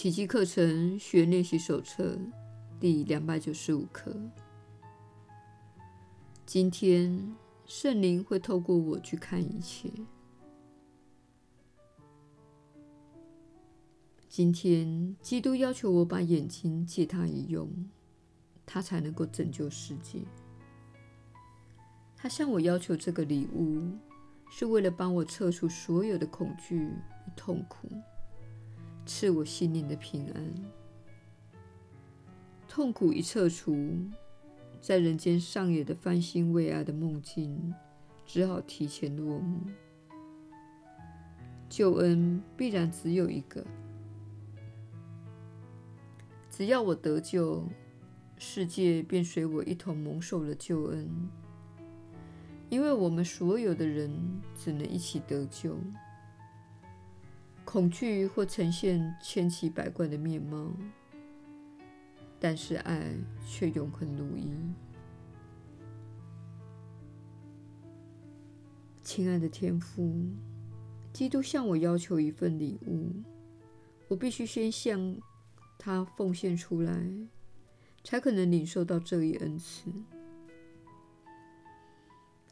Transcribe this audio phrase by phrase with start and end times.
[0.00, 2.16] 奇迹课程学练习手册
[2.80, 4.16] 第两百九十五课。
[6.46, 7.36] 今天，
[7.66, 9.90] 圣灵会透过我去看一切。
[14.26, 17.70] 今天，基督要求我把眼睛借他一用，
[18.64, 20.22] 他才能够拯救世界。
[22.16, 23.82] 他向我要求这个礼物，
[24.50, 27.86] 是为了帮我撤除所有的恐惧与痛苦，
[29.12, 30.54] 赐我心灵的平安。
[32.68, 33.74] 痛苦一撤除，
[34.80, 37.74] 在人间上演的翻新为爱的梦境，
[38.24, 39.62] 只好提前落幕。
[41.68, 43.66] 救恩必然只有一个。
[46.48, 47.64] 只要我得救，
[48.38, 51.10] 世界便随我一同蒙受了救恩。
[52.68, 54.12] 因为我们所有的人
[54.54, 55.76] 只能一起得救。
[57.64, 60.72] 恐惧或呈现千奇百怪的面貌，
[62.40, 63.14] 但是爱
[63.46, 64.50] 却永恒如一。
[69.02, 70.26] 亲爱的天父，
[71.12, 73.12] 基督向我要求一份礼物，
[74.08, 75.16] 我必须先向
[75.78, 77.08] 他奉献出来，
[78.02, 79.92] 才可能领受到这一恩赐。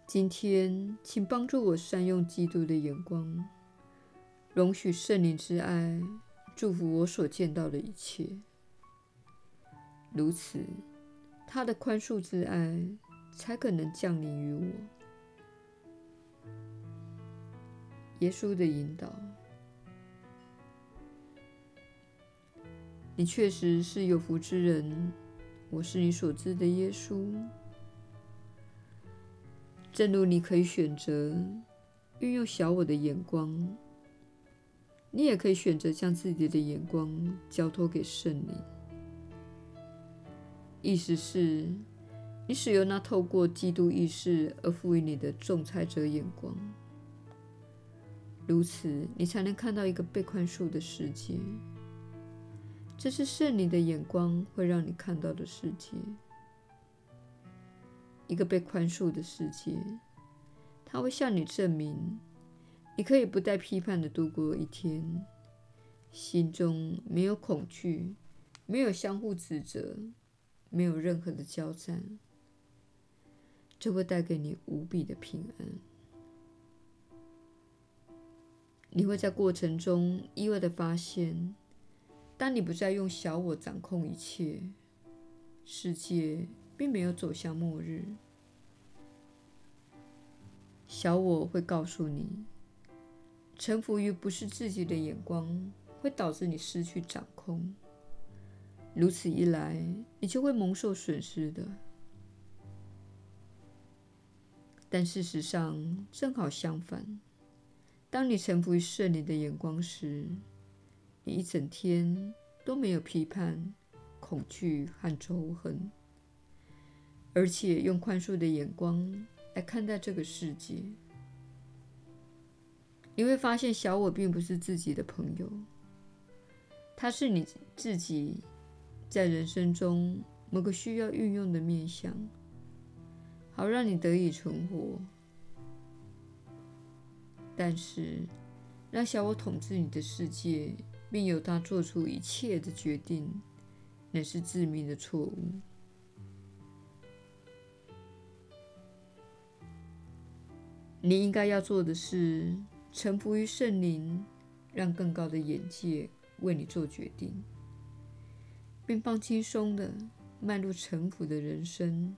[0.06, 3.44] 今天，请帮助我善用基督的眼光，
[4.58, 6.02] 容许圣灵之爱
[6.56, 8.26] 祝福我所见到的一切。
[10.12, 10.58] 如此，
[11.46, 12.84] 他的宽恕之爱
[13.30, 14.66] 才可能降临于我。
[18.18, 19.14] 耶稣的引导。
[23.14, 25.12] 你确实是有福之人，
[25.70, 27.32] 我是你所知的耶稣。
[29.92, 31.32] 正如你可以选择
[32.18, 33.56] 运用小我的眼光，
[35.10, 37.10] 你也可以选择将自己的眼光
[37.48, 38.54] 交托给圣灵。
[40.82, 41.66] 意思是，
[42.46, 46.54] 你使用那透过基督意识而赋予你的仲裁者眼光，
[48.46, 51.34] 如此你才能看到一个被宽恕的世界。
[52.96, 55.96] 这是圣灵的眼光会让你看到的世界，
[58.26, 59.76] 一个被宽恕的世界。
[60.84, 62.18] 它会向你证明，
[62.98, 65.24] 你可以不带批判的度过一天，
[66.10, 68.16] 心中没有恐惧，
[68.66, 69.96] 没有相互指责，
[70.68, 72.18] 没有任何的交战。
[73.78, 75.68] 这会带给你无比的平安。
[78.90, 81.54] 你会在过程中意外的发现。
[82.36, 84.60] 当你不再用小我掌控一切，
[85.64, 88.04] 世界并没有走向末日。
[90.88, 92.44] 小我会告诉你，
[93.58, 97.74] 臣服于不是自己的眼光，会导致你失去掌控。
[98.94, 99.84] 如此一来，
[100.20, 101.66] 你就会蒙受损失的。
[104.88, 107.20] 但事实上，正好相反，
[108.08, 110.26] 当你臣服于圣灵的眼光时，
[111.24, 112.32] 你一整天
[112.64, 113.74] 都没有批判、
[114.20, 115.90] 恐惧和仇恨，
[117.34, 120.82] 而且用宽恕的眼光来看待这个世界。
[123.18, 125.50] 你会发现，小我并不是自己的朋友，
[126.96, 128.44] 它是你自己
[129.08, 132.14] 在人生中某个需要运用的面向，
[133.50, 135.00] 好让你得以存活。
[137.56, 138.20] 但是，
[138.92, 140.72] 让小我统治你的世界。
[141.10, 143.32] 并由他做出一切的决定，
[144.10, 145.38] 乃是致命的错误。
[151.00, 152.54] 你应该要做的是
[152.90, 154.24] 臣服于圣灵，
[154.72, 156.08] 让更高的眼界
[156.40, 157.42] 为你做决定，
[158.86, 159.92] 并放轻松的
[160.40, 162.16] 迈入臣服的人生，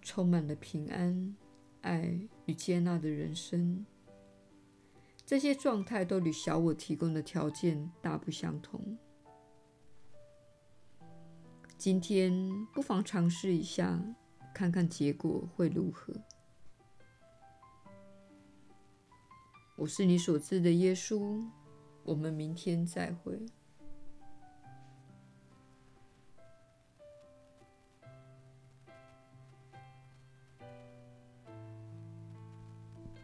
[0.00, 1.36] 充满了平安、
[1.82, 3.84] 爱与接纳的人生。
[5.26, 8.98] 这些状态都与小我提供的条件大不相同。
[11.76, 12.32] 今天
[12.74, 14.02] 不妨尝试一下，
[14.52, 16.12] 看看结果会如何。
[19.80, 21.42] 我是你所知的耶稣。
[22.04, 23.34] 我们明天再会。